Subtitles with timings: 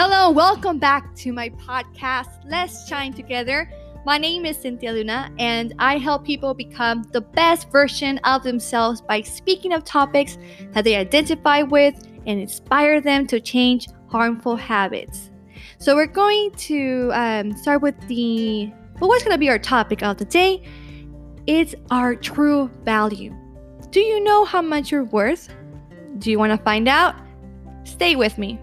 [0.00, 3.68] Hello, welcome back to my podcast, Let's Shine Together.
[4.06, 9.00] My name is Cynthia Luna, and I help people become the best version of themselves
[9.00, 10.38] by speaking of topics
[10.70, 11.96] that they identify with
[12.28, 15.32] and inspire them to change harmful habits.
[15.78, 20.04] So, we're going to um, start with the well, what's going to be our topic
[20.04, 20.62] of the day?
[21.48, 23.34] It's our true value.
[23.90, 25.52] Do you know how much you're worth?
[26.18, 27.16] Do you want to find out?
[27.82, 28.60] Stay with me.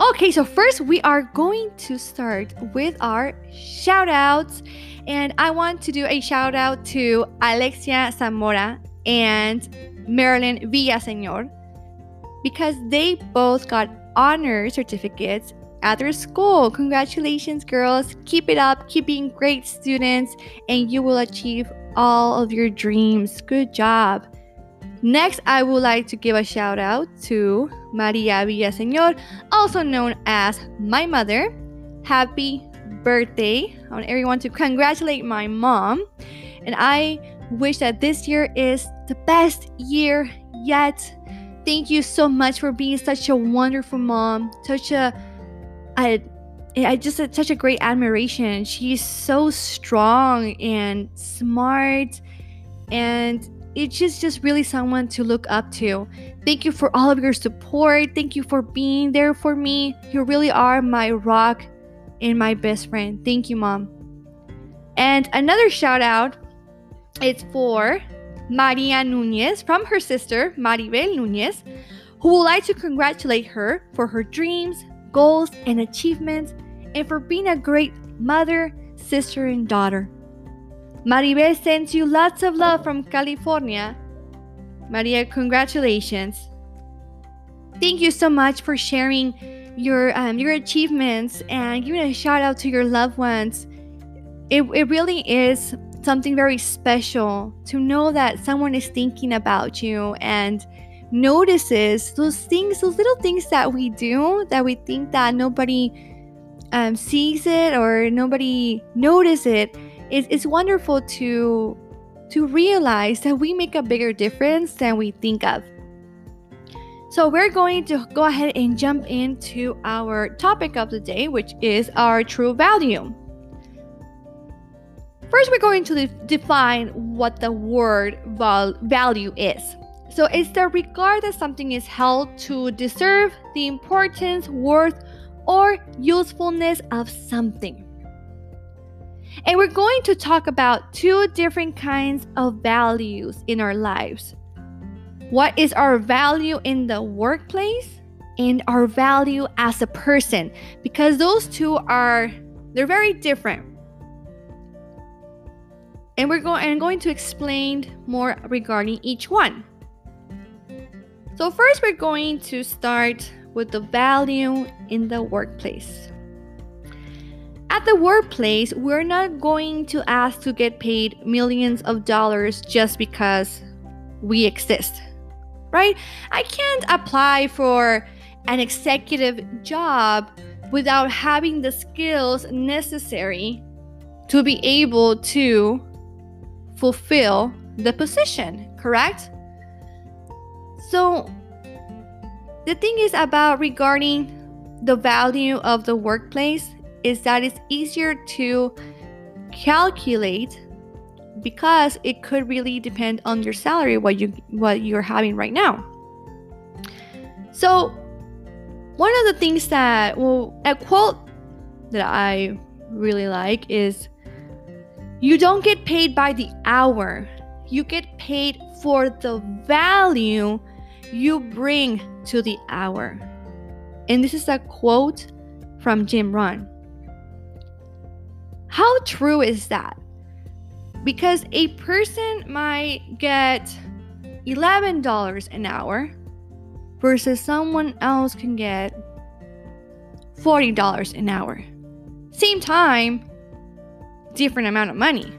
[0.00, 4.62] Okay, so first we are going to start with our shout outs.
[5.06, 9.68] And I want to do a shout out to Alexia Zamora and
[10.08, 11.50] Marilyn Villaseñor
[12.42, 16.70] because they both got honor certificates at their school.
[16.70, 18.16] Congratulations, girls.
[18.24, 18.88] Keep it up.
[18.88, 20.34] Keep being great students,
[20.70, 23.42] and you will achieve all of your dreams.
[23.42, 24.26] Good job.
[25.02, 29.18] Next, I would like to give a shout out to Maria Villaseñor,
[29.50, 31.54] also known as my mother.
[32.04, 32.62] Happy
[33.02, 33.76] birthday.
[33.90, 36.04] I want everyone to congratulate my mom.
[36.66, 37.18] And I
[37.50, 40.30] wish that this year is the best year
[40.64, 41.16] yet.
[41.64, 45.14] Thank you so much for being such a wonderful mom, such a,
[45.98, 46.22] a
[46.76, 48.64] I just had such a great admiration.
[48.64, 52.20] She's so strong and smart
[52.92, 56.08] and it's just just really someone to look up to.
[56.44, 58.14] Thank you for all of your support.
[58.14, 59.94] Thank you for being there for me.
[60.10, 61.62] You really are my rock
[62.20, 63.24] and my best friend.
[63.24, 63.88] Thank you, mom.
[64.96, 66.36] And another shout out
[67.20, 68.00] it's for
[68.48, 71.62] Maria Nunez from her sister Maribel Nunez,
[72.20, 76.54] who would like to congratulate her for her dreams, goals, and achievements,
[76.94, 80.08] and for being a great mother, sister, and daughter.
[81.04, 83.96] Maribel sends you lots of love from California.
[84.90, 86.50] Maria, congratulations.
[87.80, 89.32] Thank you so much for sharing
[89.76, 93.66] your um, your achievements and giving a shout out to your loved ones.
[94.50, 100.14] It, it really is something very special to know that someone is thinking about you
[100.14, 100.66] and
[101.12, 105.90] notices those things, those little things that we do that we think that nobody
[106.72, 109.76] um, sees it or nobody notices it
[110.10, 111.76] it's, it's wonderful to
[112.30, 115.64] to realize that we make a bigger difference than we think of.
[117.10, 121.54] So we're going to go ahead and jump into our topic of the day, which
[121.60, 123.12] is our true value.
[125.28, 129.76] First, we're going to de- define what the word val- value is.
[130.10, 135.04] So it's the regard that something is held to deserve the importance, worth,
[135.46, 137.89] or usefulness of something.
[139.46, 144.34] And we're going to talk about two different kinds of values in our lives.
[145.30, 148.00] What is our value in the workplace
[148.38, 150.50] and our value as a person?
[150.82, 152.30] Because those two are
[152.72, 153.64] they're very different.
[156.18, 159.64] And we're going I'm going to explain more regarding each one.
[161.36, 166.09] So first we're going to start with the value in the workplace.
[167.70, 172.98] At the workplace, we're not going to ask to get paid millions of dollars just
[172.98, 173.62] because
[174.20, 175.00] we exist,
[175.70, 175.96] right?
[176.32, 178.08] I can't apply for
[178.48, 180.32] an executive job
[180.72, 183.62] without having the skills necessary
[184.26, 185.80] to be able to
[186.76, 189.30] fulfill the position, correct?
[190.90, 191.32] So,
[192.66, 194.36] the thing is about regarding
[194.82, 196.68] the value of the workplace
[197.04, 198.74] is that it's easier to
[199.52, 200.60] calculate
[201.42, 205.84] because it could really depend on your salary what you what you're having right now.
[207.52, 207.88] So
[208.96, 211.16] one of the things that well a quote
[211.90, 212.58] that I
[212.90, 214.08] really like is
[215.20, 217.28] you don't get paid by the hour.
[217.68, 220.58] You get paid for the value
[221.12, 223.18] you bring to the hour.
[224.08, 225.26] And this is a quote
[225.80, 226.69] from Jim Rohn.
[228.70, 229.98] How true is that?
[231.02, 233.66] Because a person might get
[234.46, 236.10] $11 an hour
[237.00, 238.94] versus someone else can get
[240.36, 241.60] $40 an hour.
[242.30, 243.28] Same time,
[244.34, 245.32] different amount of money.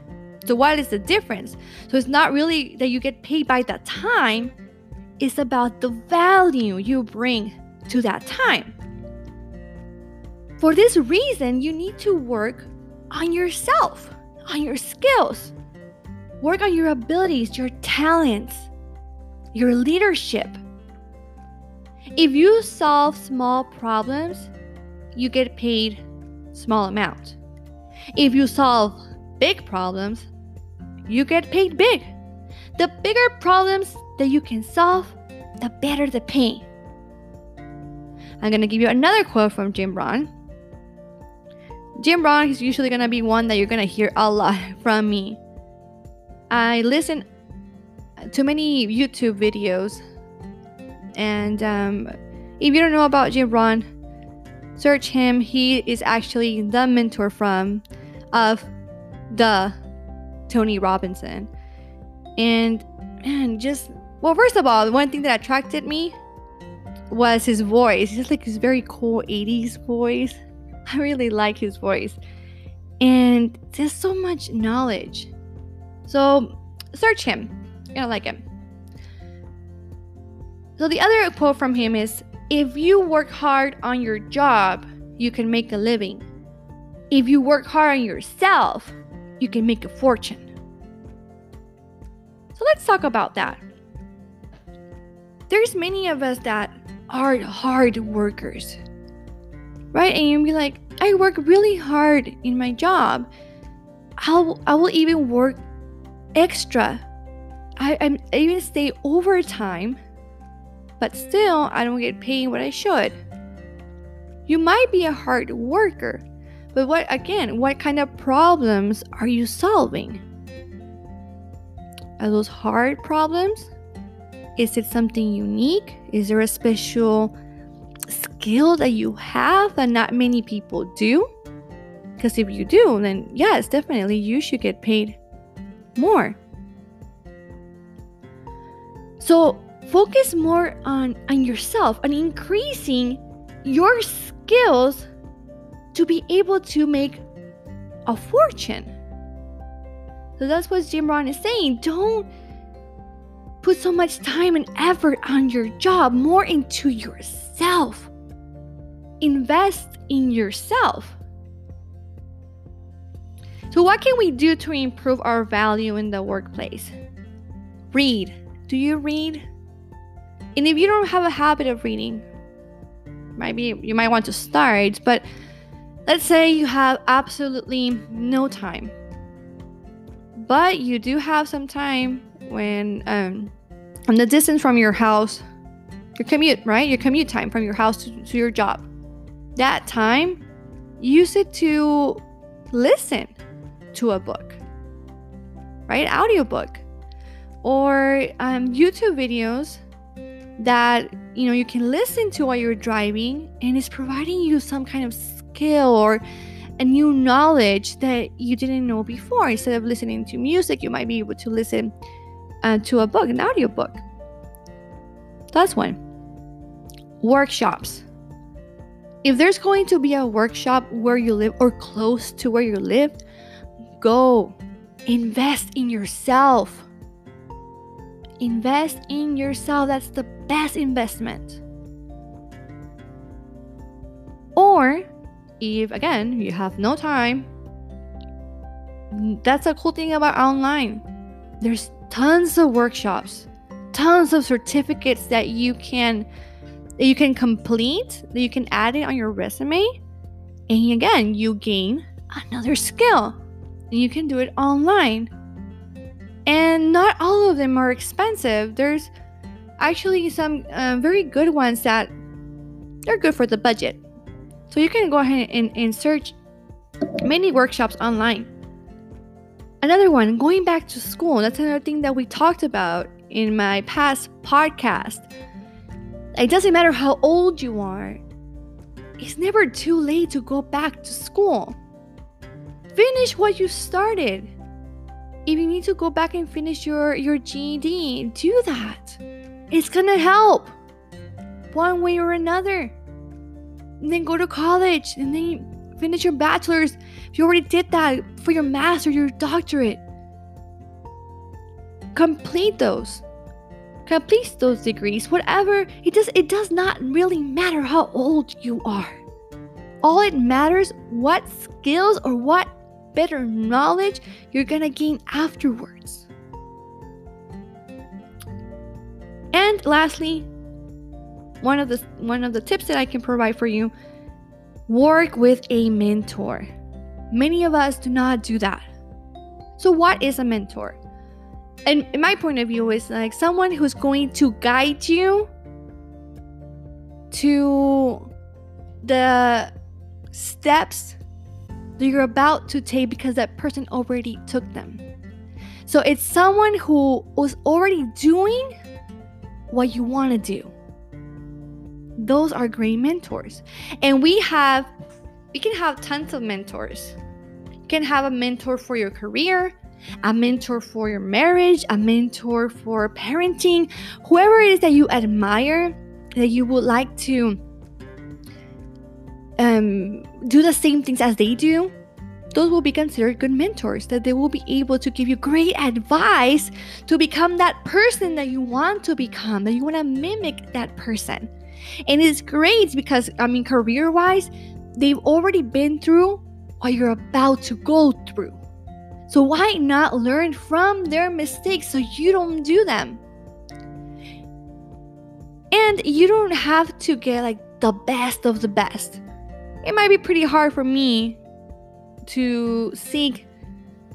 [0.44, 1.56] So, what is the difference?
[1.88, 4.52] So, it's not really that you get paid by that time,
[5.20, 7.52] it's about the value you bring
[7.88, 8.74] to that time.
[10.58, 12.66] For this reason, you need to work
[13.12, 14.10] on yourself,
[14.48, 15.52] on your skills.
[16.40, 18.56] Work on your abilities, your talents,
[19.54, 20.48] your leadership.
[22.16, 24.50] If you solve small problems,
[25.14, 26.04] you get paid
[26.52, 27.36] small amount.
[28.16, 29.00] If you solve
[29.38, 30.26] big problems,
[31.06, 32.02] you get paid big.
[32.78, 35.06] The bigger problems that you can solve,
[35.60, 36.60] the better the pay.
[38.40, 40.28] I'm going to give you another quote from Jim Rohn.
[42.02, 45.38] Jim Rohn is usually to be one that you're to hear a lot from me.
[46.50, 47.24] I listen
[48.32, 50.02] to many YouTube videos,
[51.16, 52.08] and um,
[52.60, 53.84] if you don't know about Jim Rohn,
[54.74, 55.40] search him.
[55.40, 57.82] He is actually the mentor from
[58.32, 58.62] of
[59.36, 59.72] the
[60.48, 61.48] Tony Robinson,
[62.36, 62.84] and
[63.24, 63.90] and just
[64.20, 66.12] well, first of all, the one thing that attracted me
[67.10, 68.10] was his voice.
[68.10, 70.34] He's like his very cool 80s voice.
[70.92, 72.18] I really like his voice.
[73.00, 75.32] And there's so much knowledge.
[76.06, 76.58] So
[76.94, 77.50] search him.
[77.86, 78.42] You're gonna like him.
[80.76, 84.86] So the other quote from him is if you work hard on your job,
[85.18, 86.22] you can make a living.
[87.10, 88.92] If you work hard on yourself,
[89.40, 90.60] you can make a fortune.
[92.54, 93.58] So let's talk about that.
[95.48, 96.70] There's many of us that
[97.10, 98.76] are hard workers.
[99.92, 100.14] Right?
[100.14, 103.30] And you'll be like, I work really hard in my job.
[104.18, 105.56] I'll I will even work
[106.34, 107.00] extra.
[107.78, 109.98] I, I'm I even stay overtime,
[111.00, 113.12] but still I don't get paid what I should.
[114.46, 116.20] You might be a hard worker,
[116.74, 120.20] but what again, what kind of problems are you solving?
[122.20, 123.70] Are those hard problems?
[124.58, 125.96] Is it something unique?
[126.12, 127.36] Is there a special
[128.12, 131.28] skill that you have that not many people do?
[132.14, 135.18] Because if you do, then yes, definitely you should get paid
[135.96, 136.36] more.
[139.18, 143.18] So focus more on, on yourself, on increasing
[143.64, 145.06] your skills
[145.94, 147.20] to be able to make
[148.06, 148.84] a fortune.
[150.38, 151.78] So that's what Jim Rohn is saying.
[151.82, 152.26] Don't
[153.62, 157.41] Put so much time and effort on your job, more into yourself.
[157.52, 158.08] Self
[159.22, 161.16] invest in yourself.
[163.70, 166.90] So, what can we do to improve our value in the workplace?
[167.92, 168.34] Read.
[168.66, 169.42] Do you read?
[170.56, 172.22] And if you don't have a habit of reading,
[173.36, 175.24] maybe you might want to start, but
[176.06, 178.90] let's say you have absolutely no time.
[180.36, 183.50] But you do have some time when um
[184.08, 185.42] on the distance from your house
[186.18, 186.88] your commute right?
[186.88, 188.86] Your commute time from your house to, to your job.
[189.56, 190.46] That time
[191.00, 192.20] use it to
[192.72, 193.26] listen
[193.94, 194.54] to a book
[195.86, 196.08] right?
[196.10, 196.78] Audiobook
[197.64, 199.78] or um, youtube videos
[200.64, 204.84] that you know you can listen to while you're driving and it's providing you some
[204.84, 206.20] kind of skill or
[206.80, 209.48] a new knowledge that you didn't know before.
[209.48, 211.92] Instead of listening to music you might be able to listen
[212.62, 213.94] uh, to a book, an audiobook.
[215.74, 215.96] One.
[217.22, 218.04] Workshops.
[219.24, 222.76] If there's going to be a workshop where you live or close to where you
[222.76, 223.12] live,
[224.00, 224.52] go.
[225.06, 226.84] Invest in yourself.
[228.40, 229.88] Invest in yourself.
[229.88, 231.60] That's the best investment.
[234.56, 235.02] Or
[235.60, 237.46] if again you have no time,
[239.44, 241.00] that's a cool thing about online.
[241.60, 243.46] There's tons of workshops,
[243.92, 246.26] tons of certificates that you can
[246.98, 249.84] that you can complete, that you can add it on your resume.
[250.68, 252.06] And again, you gain
[252.46, 253.34] another skill.
[253.90, 255.28] And you can do it online.
[256.46, 258.74] And not all of them are expensive.
[258.74, 259.10] There's
[259.78, 262.08] actually some uh, very good ones that
[263.00, 263.96] they're good for the budget.
[264.68, 266.34] So you can go ahead and, and search
[267.22, 268.46] many workshops online.
[269.82, 271.38] Another one, going back to school.
[271.38, 275.20] That's another thing that we talked about in my past podcast.
[276.38, 278.18] It doesn't matter how old you are,
[279.18, 281.74] it's never too late to go back to school.
[282.94, 284.48] Finish what you started.
[285.46, 289.16] If you need to go back and finish your, your GED, do that.
[289.70, 290.68] It's gonna help
[291.72, 292.92] one way or another.
[294.00, 296.96] And then go to college and then finish your bachelor's
[297.30, 299.98] If you already did that for your master, your doctorate.
[302.14, 303.22] Complete those.
[304.06, 305.30] Complete those degrees.
[305.30, 309.08] Whatever it does it does not really matter how old you are.
[310.02, 312.68] All it matters what skills or what
[313.14, 316.26] better knowledge you're gonna gain afterwards.
[319.54, 320.40] And lastly,
[321.60, 323.90] one of the one of the tips that I can provide for you,
[324.88, 326.66] work with a mentor.
[327.32, 328.82] Many of us do not do that.
[329.78, 330.96] So what is a mentor?
[331.86, 335.48] And my point of view is like someone who's going to guide you
[337.32, 338.30] to
[339.02, 339.72] the
[340.30, 341.16] steps
[341.98, 345.00] that you're about to take because that person already took them.
[345.86, 348.78] So it's someone who was already doing
[349.70, 350.70] what you want to do.
[352.16, 353.62] Those are great mentors.
[354.02, 354.86] And we have,
[355.52, 357.14] we can have tons of mentors.
[357.72, 359.72] You can have a mentor for your career,
[360.24, 363.90] a mentor for your marriage, a mentor for parenting,
[364.26, 365.96] whoever it is that you admire,
[366.34, 367.58] that you would like to
[369.58, 371.92] um, do the same things as they do,
[372.54, 375.78] those will be considered good mentors, that they will be able to give you great
[375.78, 376.70] advice
[377.06, 380.94] to become that person that you want to become, that you want to mimic that
[380.96, 381.48] person.
[382.08, 384.50] And it's great because, I mean, career wise,
[384.96, 386.36] they've already been through
[386.80, 388.61] what you're about to go through.
[389.32, 393.18] So why not learn from their mistakes so you don't do them?
[395.72, 399.22] And you don't have to get like the best of the best.
[399.86, 401.38] It might be pretty hard for me
[402.26, 403.46] to seek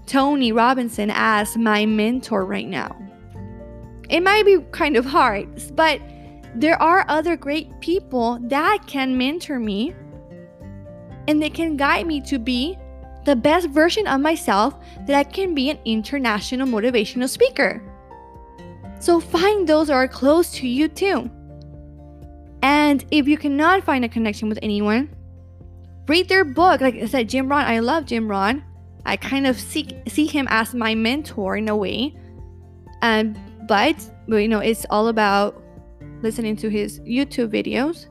[0.05, 2.95] Tony Robinson as my mentor right now.
[4.09, 5.99] It might be kind of hard, but
[6.53, 9.95] there are other great people that can mentor me
[11.27, 12.77] and they can guide me to be
[13.27, 14.73] the best version of myself
[15.05, 17.83] that I can be an international motivational speaker.
[19.01, 21.29] So find those that are close to you too.
[22.63, 25.13] And if you cannot find a connection with anyone,
[26.07, 26.79] read their book.
[26.79, 28.63] Like I said, Jim Rohn, I love Jim Rohn.
[29.05, 32.15] I kind of see see him as my mentor in a way.
[33.01, 35.61] And but, but you know, it's all about
[36.21, 38.07] listening to his YouTube videos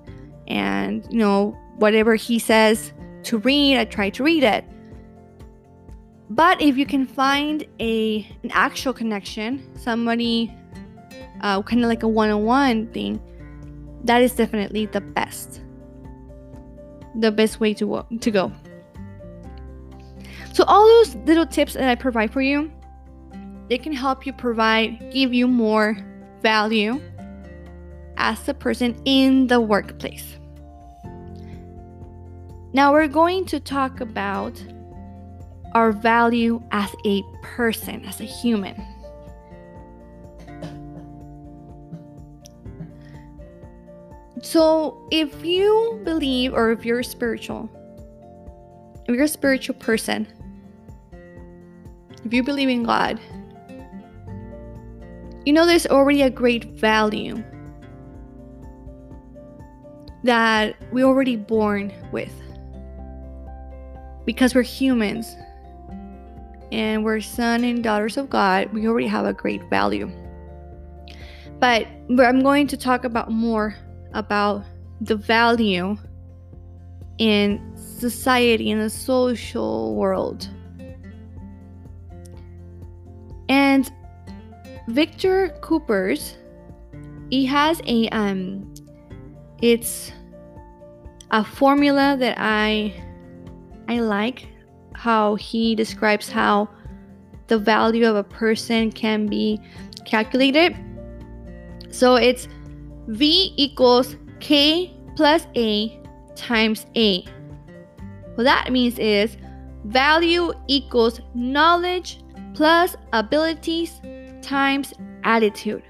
[0.46, 2.92] and you know, whatever he says
[3.22, 4.62] to read, I try to read it.
[6.28, 10.52] But if you can find a an actual connection, somebody
[11.40, 13.20] uh, kind of like a one-on-one thing,
[14.04, 15.60] that is definitely the best
[17.14, 18.52] the best way to work to go.
[20.52, 22.70] So all those little tips that I provide for you,
[23.68, 25.96] they can help you provide give you more
[26.42, 27.00] value
[28.16, 30.38] as a person in the workplace.
[32.72, 34.62] Now we're going to talk about
[35.76, 38.74] our value as a person, as a human.
[44.40, 47.68] So, if you believe or if you're spiritual,
[49.06, 50.26] if you're a spiritual person,
[52.24, 53.20] if you believe in God,
[55.44, 57.44] you know there's already a great value
[60.24, 62.32] that we're already born with.
[64.24, 65.36] Because we're humans
[66.72, 70.10] and we're sons and daughters of God, we already have a great value.
[71.58, 73.74] But, but I'm going to talk about more
[74.12, 74.64] about
[75.00, 75.96] the value
[77.18, 80.48] in society in the social world.
[83.48, 83.90] And
[84.88, 86.36] Victor Küppers
[87.30, 88.72] he has a um
[89.60, 90.12] it's
[91.30, 92.94] a formula that I
[93.88, 94.46] I like
[94.96, 96.68] how he describes how
[97.48, 99.60] the value of a person can be
[100.04, 100.74] calculated.
[101.90, 102.48] So it's
[103.08, 106.00] V equals K plus A
[106.34, 107.24] times A.
[108.34, 109.36] What that means is
[109.84, 112.20] value equals knowledge
[112.54, 114.00] plus abilities
[114.42, 115.82] times attitude.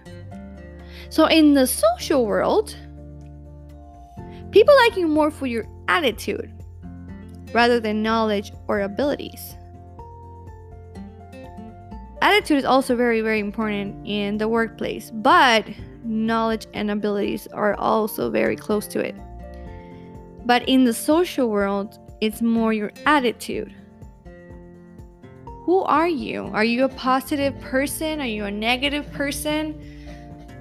[1.10, 2.76] So in the social world,
[4.50, 6.52] people like you more for your attitude
[7.56, 9.56] rather than knowledge or abilities.
[12.20, 15.64] Attitude is also very, very important in the workplace, but
[16.04, 19.14] knowledge and abilities are also very close to it.
[20.44, 23.72] But in the social world, it's more your attitude.
[25.64, 26.50] Who are you?
[26.52, 28.20] Are you a positive person?
[28.20, 29.95] Are you a negative person?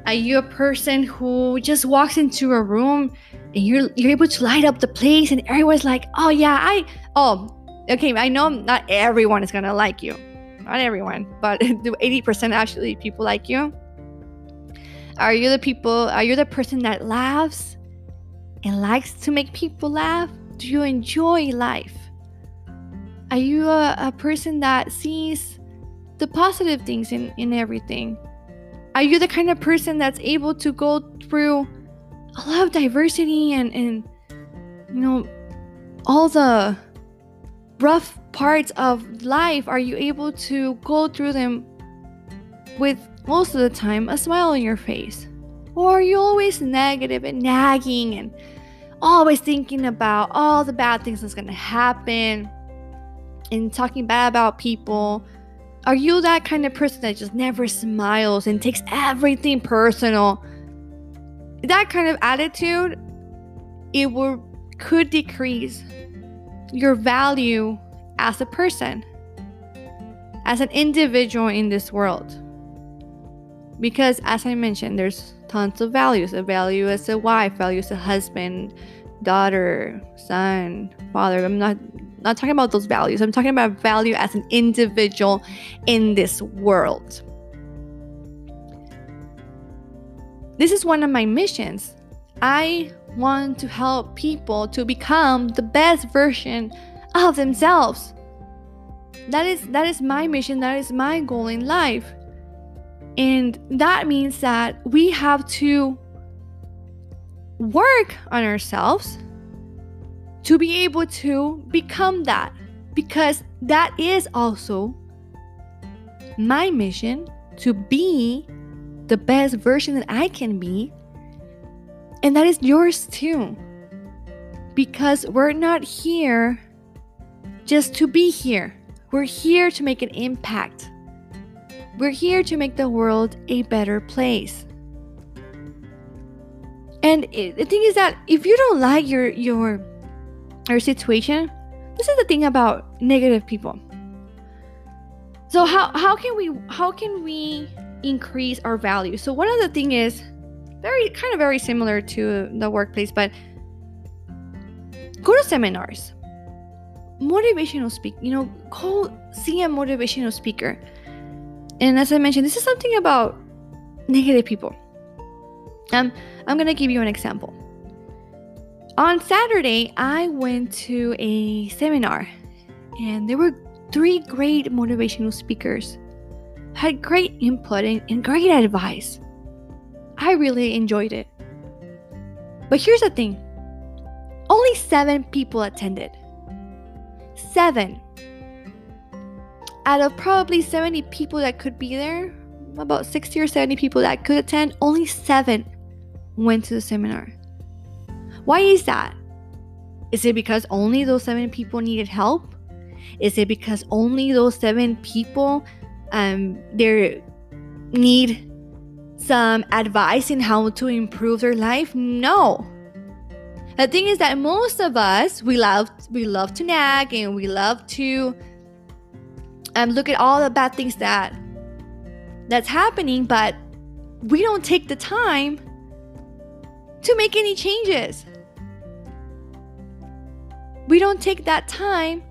[0.05, 4.43] Are you a person who just walks into a room and you're you're able to
[4.43, 6.85] light up the place and everyone's like, "Oh yeah, I
[7.15, 7.49] oh,
[7.89, 10.17] okay, I know not everyone is to like you.
[10.61, 13.73] Not everyone, but 80% actually people like you.
[15.17, 17.77] Are you the people, are you the person that laughs
[18.63, 20.29] and likes to make people laugh?
[20.57, 21.95] Do you enjoy life?
[23.31, 25.59] Are you a, a person that sees
[26.17, 28.17] the positive things in, in everything?
[28.95, 31.67] Are you the kind of person that's able to go through
[32.37, 34.07] a lot of diversity and and
[34.87, 35.27] you know
[36.05, 36.77] all the
[37.81, 39.67] rough parts of life?
[39.67, 41.65] Are you able to go through them
[42.79, 42.97] with
[43.27, 45.27] most of the time a smile on your face?
[45.75, 48.33] Or are you always negative and nagging and
[49.01, 52.49] always thinking about all the bad things that's going to happen
[53.51, 55.25] and talking bad about people
[55.85, 60.43] are you that kind of person that just never smiles and takes everything personal?
[61.63, 62.99] That kind of attitude
[63.93, 64.43] it will
[64.77, 65.83] could decrease
[66.73, 67.77] your value
[68.19, 69.05] as a person
[70.45, 72.41] as an individual in this world.
[73.79, 76.33] Because as i mentioned there's tons of values.
[76.33, 78.73] A value as a wife value as a husband
[79.23, 81.43] daughter son father.
[81.43, 81.77] I'm not
[82.25, 85.41] not talking about those values i'm talking about value as an individual
[85.87, 87.21] in this world
[90.57, 91.95] This is one of my missions.
[92.41, 96.71] I want to help people to become the best version
[97.13, 98.13] of themselves.
[99.29, 102.05] That is that is my mission, that is my goal in life.
[103.17, 105.97] And that means that we have to
[107.57, 109.17] work on ourselves
[110.45, 112.53] to be able to become that
[112.93, 114.95] because that is also
[116.37, 118.45] my mission to be
[119.07, 120.93] the best version that I can be.
[122.23, 123.57] And that is yours too.
[124.75, 126.61] Because we're not here
[127.65, 128.75] just to be here,
[129.11, 130.91] we're here to make an impact.
[131.97, 134.65] We're here to make the world a better place.
[137.01, 139.79] And the thing is that if you don't like your your
[140.69, 141.51] your situation,
[141.97, 143.79] this is the thing about negative people.
[145.47, 147.69] So how how can we how can we
[148.05, 149.17] increase our value.
[149.17, 150.23] So one of the thing is
[150.81, 153.31] very kind of very similar to the workplace, but
[155.21, 156.13] go to seminars.
[157.19, 160.79] Motivational speak, you know, go see a motivational speaker.
[161.81, 163.37] And as I mentioned, this is something about
[164.07, 164.75] negative people.
[165.91, 166.11] Um,
[166.47, 167.53] I'm gonna give you an example.
[168.97, 172.29] On Saturday, I went to a seminar,
[173.01, 173.51] and there were
[173.91, 175.97] three great motivational speakers
[176.75, 179.19] had great input and, and great advice.
[180.17, 181.27] I really enjoyed it.
[182.69, 183.41] But here's the thing
[184.49, 186.11] only seven people attended.
[187.35, 187.99] Seven.
[189.85, 192.33] Out of probably 70 people that could be there,
[192.77, 195.65] about 60 or 70 people that could attend, only seven
[196.37, 197.27] went to the seminar.
[198.45, 199.15] Why is that?
[200.11, 202.55] Is it because only those seven people needed help?
[203.19, 205.65] Is it because only those seven people
[206.11, 207.21] um, they
[207.91, 208.51] need
[209.17, 212.65] some advice in how to improve their life no
[213.77, 217.47] the thing is that most of us we love we love to nag and we
[217.47, 218.35] love to
[219.75, 221.33] um, look at all the bad things that
[222.49, 223.55] that's happening but
[224.23, 225.59] we don't take the time
[227.01, 228.25] to make any changes
[230.87, 232.23] we don't take that time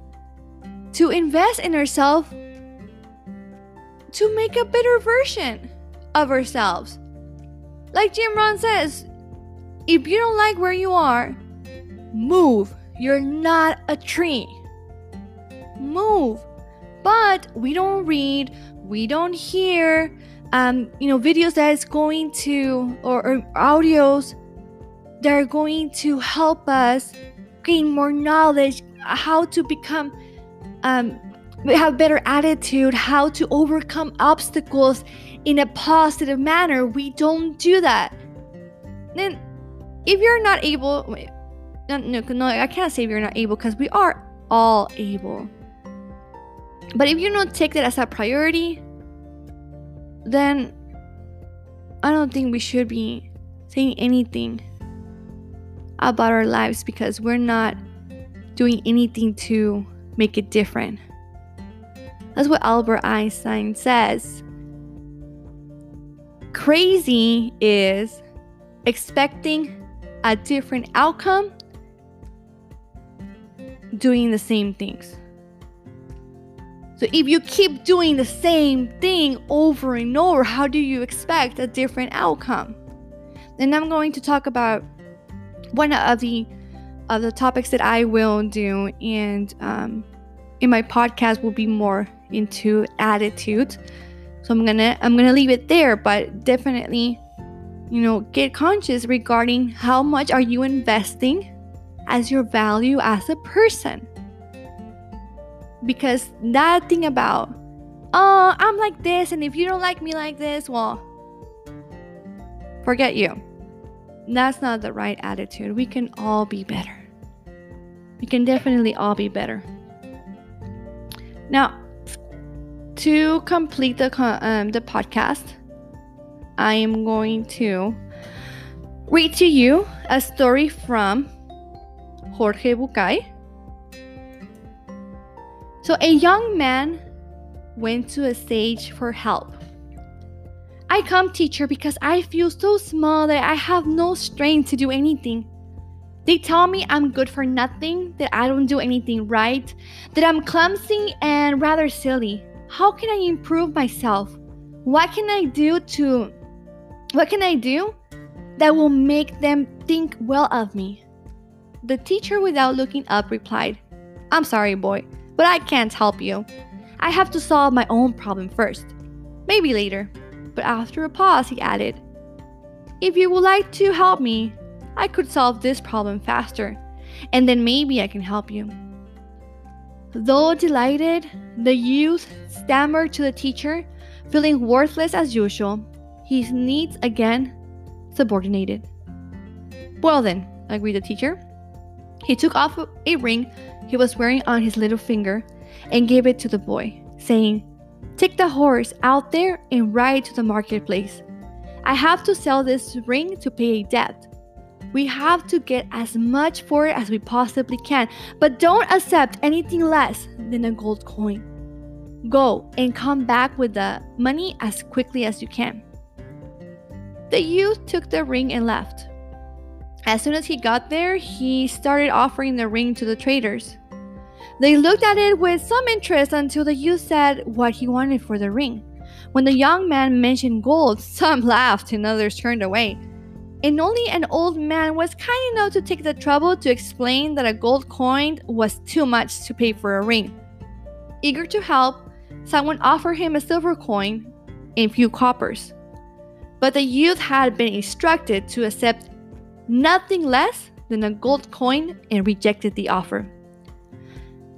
[0.92, 2.28] to invest in ourselves
[4.12, 5.68] to make a better version
[6.14, 6.98] of ourselves.
[7.92, 9.06] Like Jim Rohn says,
[9.86, 11.36] if you don't like where you are,
[12.12, 12.74] move.
[12.98, 14.46] You're not a tree.
[15.78, 16.40] Move.
[17.02, 20.16] But we don't read, we don't hear,
[20.52, 24.34] um, you know, videos that is going to or, or audios
[25.22, 27.12] that are going to help us
[27.64, 30.12] gain more knowledge, how to become
[30.82, 31.18] um,
[31.72, 35.04] have better attitude, how to overcome obstacles
[35.44, 36.86] in a positive manner.
[36.86, 38.14] We don't do that.
[39.14, 39.38] Then,
[40.06, 41.16] if you're not able,
[41.88, 45.48] no, no, no, I can't say you're not able because we are all able.
[46.94, 48.82] But if you don't take that as a priority,
[50.24, 50.72] then
[52.02, 53.30] I don't think we should be
[53.68, 54.60] saying anything
[56.08, 57.76] about our lives because we're not
[58.54, 59.86] doing anything to
[60.16, 60.98] make it different.
[62.34, 64.42] That's what Albert Einstein says.
[66.52, 68.22] Crazy is
[68.86, 69.80] expecting
[70.24, 71.52] a different outcome
[73.98, 75.16] doing the same things.
[76.96, 81.58] So if you keep doing the same thing over and over, how do you expect
[81.58, 82.74] a different outcome?
[83.58, 84.84] And I'm going to talk about
[85.74, 86.46] one of the
[87.10, 90.04] of the topics that I will do, and um,
[90.60, 93.76] in my podcast will be more into attitude.
[94.42, 97.20] So I'm gonna I'm gonna leave it there, but definitely
[97.90, 101.50] you know, get conscious regarding how much are you investing
[102.08, 104.06] as your value as a person.
[105.84, 107.54] Because that thing about,
[108.12, 111.00] oh, I'm like this, and if you don't like me like this, well,
[112.84, 113.40] forget you.
[114.28, 115.76] That's not the right attitude.
[115.76, 116.96] We can all be better.
[118.20, 119.62] We can definitely all be better.
[121.50, 121.78] Now,
[122.96, 125.54] to complete the um, the podcast,
[126.56, 127.94] I am going to
[129.08, 131.28] read to you a story from
[132.32, 133.26] Jorge Bucay.
[135.82, 136.98] So, a young man
[137.76, 139.53] went to a sage for help.
[140.94, 144.92] I come, teacher, because I feel so small that I have no strength to do
[144.92, 145.44] anything.
[146.24, 149.74] They tell me I'm good for nothing, that I don't do anything right,
[150.12, 152.44] that I'm clumsy and rather silly.
[152.68, 154.38] How can I improve myself?
[154.84, 156.32] What can I do to
[157.10, 157.92] what can I do
[158.58, 161.02] that will make them think well of me?
[161.82, 163.80] The teacher, without looking up, replied,
[164.30, 165.04] I'm sorry, boy,
[165.34, 166.46] but I can't help you.
[167.00, 168.86] I have to solve my own problem first.
[169.48, 170.08] Maybe later.
[170.54, 172.00] But after a pause, he added,
[173.00, 174.52] If you would like to help me,
[174.96, 176.76] I could solve this problem faster,
[177.32, 178.70] and then maybe I can help you.
[180.14, 183.84] Though delighted, the youth stammered to the teacher,
[184.30, 185.84] feeling worthless as usual,
[186.24, 187.52] his needs again
[188.14, 188.88] subordinated.
[190.00, 191.40] Well, then, agreed the teacher.
[192.24, 193.50] He took off a ring
[193.88, 195.44] he was wearing on his little finger
[195.90, 197.64] and gave it to the boy, saying,
[198.16, 201.22] Take the horse out there and ride to the marketplace.
[201.84, 204.26] I have to sell this ring to pay a debt.
[204.92, 209.38] We have to get as much for it as we possibly can, but don't accept
[209.42, 211.42] anything less than a gold coin.
[212.28, 215.82] Go and come back with the money as quickly as you can.
[217.30, 219.08] The youth took the ring and left.
[220.06, 223.76] As soon as he got there, he started offering the ring to the traders.
[224.60, 228.38] They looked at it with some interest until the youth said what he wanted for
[228.38, 228.82] the ring.
[229.32, 232.98] When the young man mentioned gold, some laughed and others turned away.
[233.64, 237.46] And only an old man was kind enough to take the trouble to explain that
[237.46, 240.38] a gold coin was too much to pay for a ring.
[241.22, 242.10] Eager to help,
[242.44, 244.30] someone offered him a silver coin
[244.76, 245.72] and few coppers.
[246.60, 249.08] But the youth had been instructed to accept
[249.66, 253.26] nothing less than a gold coin and rejected the offer.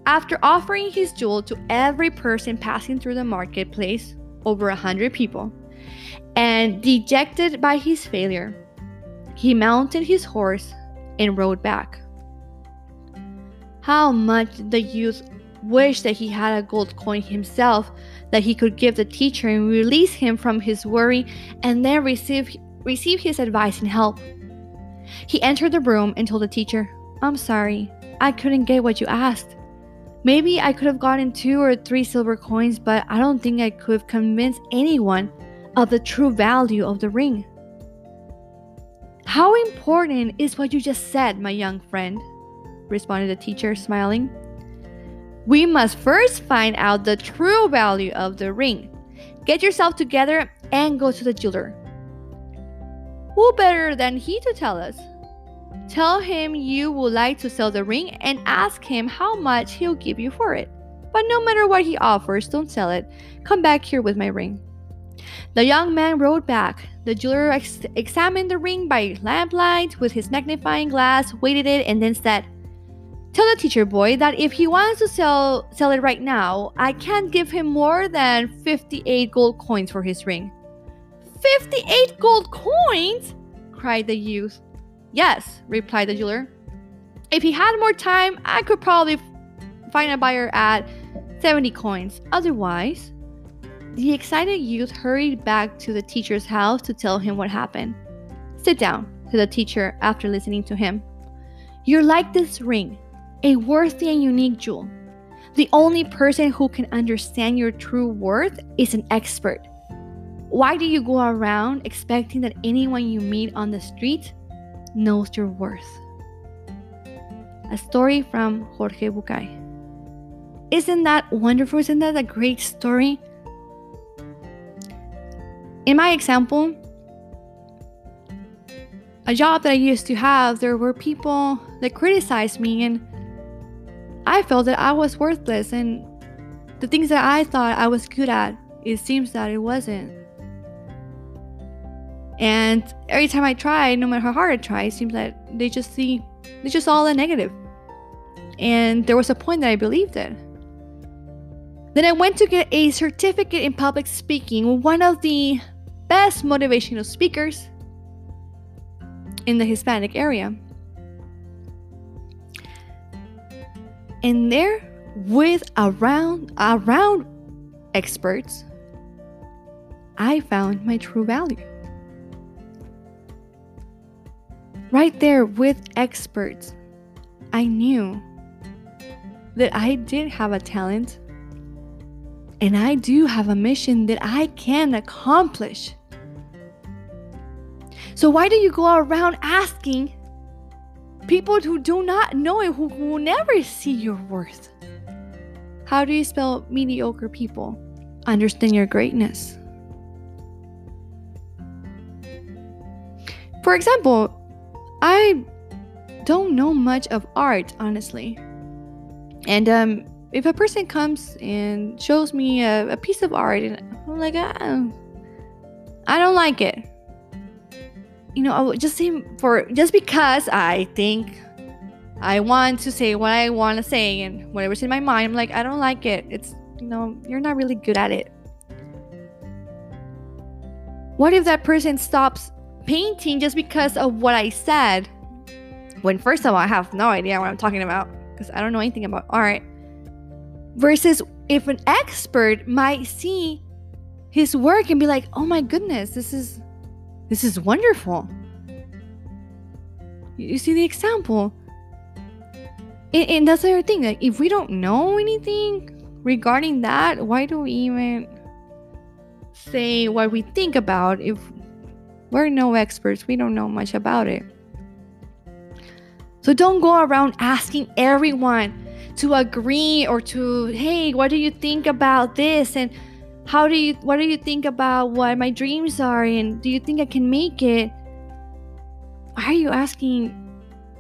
[0.07, 4.15] After offering his jewel to every person passing through the marketplace,
[4.45, 5.53] over a hundred people,
[6.37, 8.55] and dejected by his failure,
[9.35, 10.73] he mounted his horse
[11.19, 12.01] and rode back.
[13.81, 15.29] How much the youth
[15.65, 17.91] wished that he had a gold coin himself
[18.31, 21.27] that he could give the teacher and release him from his worry
[21.65, 24.21] and then receive, receive his advice and help.
[25.27, 26.89] He entered the room and told the teacher,
[27.23, 27.91] I'm sorry,
[28.21, 29.56] I couldn't get what you asked.
[30.27, 33.71] Maybe I could have gotten two or three silver coins, but I don't think I
[33.71, 35.31] could have convinced anyone
[35.77, 37.45] of the true value of the ring.
[39.25, 42.21] How important is what you just said, my young friend?
[42.89, 44.29] responded the teacher, smiling.
[45.47, 48.91] We must first find out the true value of the ring.
[49.45, 51.73] Get yourself together and go to the jeweler.
[53.37, 54.99] Who better than he to tell us?
[55.89, 59.95] Tell him you would like to sell the ring and ask him how much he'll
[59.95, 60.69] give you for it.
[61.13, 63.11] But no matter what he offers, don't sell it.
[63.45, 64.61] Come back here with my ring.
[65.55, 66.89] The young man rode back.
[67.05, 72.03] The jeweler ex- examined the ring by lamplight with his magnifying glass, weighted it, and
[72.03, 72.45] then said,
[73.33, 76.93] Tell the teacher boy that if he wants to sell sell it right now, I
[76.93, 80.51] can't give him more than 58 gold coins for his ring.
[81.41, 83.35] 58 gold coins?
[83.73, 84.61] cried the youth.
[85.17, 86.47] Yes, replied the jeweler.
[87.31, 89.19] If he had more time, I could probably
[89.91, 90.87] find a buyer at
[91.41, 92.21] 70 coins.
[92.33, 93.13] Otherwise,
[93.95, 97.95] the excited youth hurried back to the teacher's house to tell him what happened.
[98.63, 101.03] Sit down, said the teacher after listening to him.
[101.87, 102.99] You're like this ring
[103.43, 104.87] a worthy and unique jewel.
[105.55, 109.67] The only person who can understand your true worth is an expert.
[110.51, 114.35] Why do you go around expecting that anyone you meet on the street
[114.97, 115.87] knows your worth?
[117.71, 119.47] A story from Jorge Bucay.
[120.71, 121.79] Isn't that wonderful?
[121.79, 123.21] Isn't that a great story?
[125.85, 126.75] In my example,
[129.27, 133.07] a job that I used to have, there were people that criticized me and
[134.27, 136.05] I felt that I was worthless and
[136.81, 140.16] the things that I thought I was good at, it seems that it wasn't.
[142.39, 145.69] And every time I try, no matter how hard I try, it seems that they
[145.69, 146.23] just see,
[146.63, 147.51] it's just all the negative.
[148.59, 150.35] And there was a point that I believed it.
[151.95, 155.61] Then I went to get a certificate in public speaking, one of the
[156.09, 157.71] best motivational speakers
[159.47, 160.55] in the Hispanic area.
[164.23, 164.83] And there,
[165.15, 167.27] with around around
[167.95, 168.65] experts,
[170.19, 171.57] I found my true value.
[174.93, 176.75] Right there with experts,
[177.53, 178.23] I knew
[179.57, 181.19] that I did have a talent
[182.61, 185.95] and I do have a mission that I can accomplish.
[188.15, 190.13] So, why do you go around asking
[191.27, 194.71] people who do not know it, who will never see your worth?
[195.85, 197.79] How do you spell mediocre people?
[198.27, 199.59] Understand your greatness.
[203.63, 204.46] For example,
[205.03, 205.45] I
[206.25, 208.39] don't know much of art, honestly.
[209.47, 213.81] And um, if a person comes and shows me a, a piece of art and
[214.07, 216.85] I'm like, I don't like it.
[218.35, 221.41] You know, I would just say for just because I think
[222.21, 225.35] I want to say what I want to say and whatever's in my mind, I'm
[225.35, 226.27] like, I don't like it.
[226.29, 228.31] It's you know, you're not really good at it.
[231.17, 232.53] What if that person stops
[232.87, 235.09] painting just because of what I said?
[236.03, 238.73] When first of all, I have no idea what I'm talking about because I don't
[238.73, 239.63] know anything about art.
[240.77, 243.63] Versus if an expert might see
[244.31, 246.61] his work and be like, "Oh my goodness, this is
[247.29, 248.29] this is wonderful."
[250.37, 251.53] You see the example.
[253.15, 254.03] And, and that's the other thing.
[254.03, 255.91] Like, if we don't know anything
[256.23, 258.29] regarding that, why do we even
[259.53, 261.39] say what we think about if
[262.37, 263.27] we're no experts?
[263.27, 264.45] We don't know much about it.
[266.43, 271.87] So don't go around asking everyone to agree or to hey what do you think
[271.87, 272.77] about this?
[272.77, 272.91] And
[273.47, 276.25] how do you what do you think about what my dreams are?
[276.25, 277.91] And do you think i can make it?
[279.33, 280.37] Why are you asking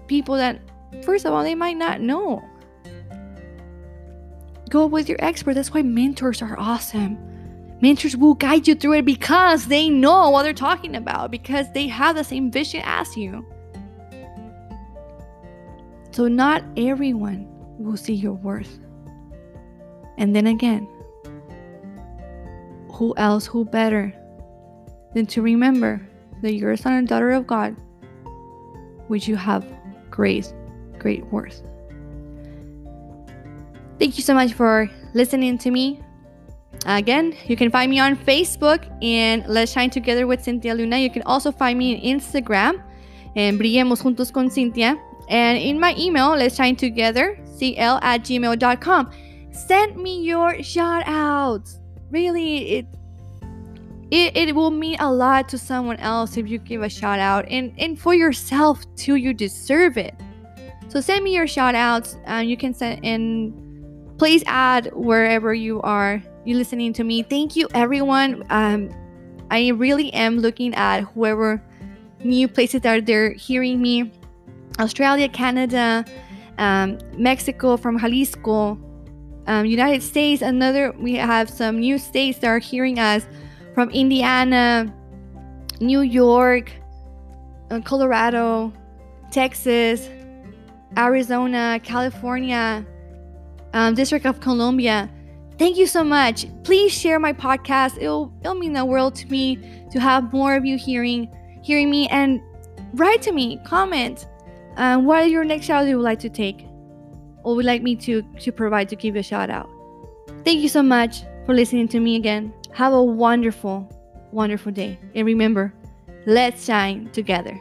[0.06, 0.58] people that
[1.04, 2.42] first of all they might not know?
[4.70, 5.52] Go with your expert.
[5.52, 7.35] That's why mentors are awesome
[7.80, 11.86] mentors will guide you through it because they know what they're talking about because they
[11.86, 13.44] have the same vision as you
[16.16, 17.46] so not everyone
[17.78, 18.80] will see your worth.
[20.16, 20.88] And then again,
[22.90, 24.14] who else, who better
[25.12, 26.00] than to remember
[26.40, 27.76] that you're a son and daughter of God,
[29.08, 29.62] which you have
[30.08, 30.50] great,
[30.98, 31.62] great worth.
[33.98, 36.00] Thank you so much for listening to me.
[36.86, 40.98] Again, you can find me on Facebook and Let's Shine Together with Cynthia Luna.
[40.98, 42.80] You can also find me on Instagram
[43.34, 44.96] and Brillemos Juntos con Cynthia.
[45.28, 49.10] And in my email, Let's Shine Together cl at gmail.com.
[49.50, 51.80] Send me your shout outs.
[52.12, 52.86] Really, it,
[54.12, 57.46] it it will mean a lot to someone else if you give a shout out
[57.50, 60.14] and, and for yourself too, you deserve it.
[60.86, 62.16] So send me your shout outs.
[62.44, 67.22] You can send in please add wherever you are you listening to me.
[67.22, 68.44] Thank you everyone.
[68.50, 68.90] Um
[69.50, 71.62] I really am looking at whoever
[72.24, 74.12] new places that they're hearing me.
[74.78, 76.04] Australia, Canada,
[76.58, 78.78] um, Mexico, from Jalisco,
[79.46, 80.42] um, United States.
[80.42, 83.26] Another, we have some new states that are hearing us
[83.74, 84.92] from Indiana,
[85.80, 86.72] New York,
[87.70, 88.72] uh, Colorado,
[89.30, 90.08] Texas,
[90.96, 92.84] Arizona, California,
[93.72, 95.10] um, District of Columbia.
[95.58, 96.46] Thank you so much.
[96.64, 97.96] Please share my podcast.
[97.96, 99.56] It'll it'll mean the world to me
[99.90, 101.28] to have more of you hearing
[101.62, 102.40] hearing me and
[102.94, 104.26] write to me, comment
[104.76, 106.66] um, what are your next shout you would like to take
[107.42, 109.68] or would like me to, to provide to give you a shout out?
[110.44, 112.52] Thank you so much for listening to me again.
[112.72, 113.88] Have a wonderful,
[114.32, 114.98] wonderful day.
[115.14, 115.72] And remember,
[116.26, 117.58] let's shine together.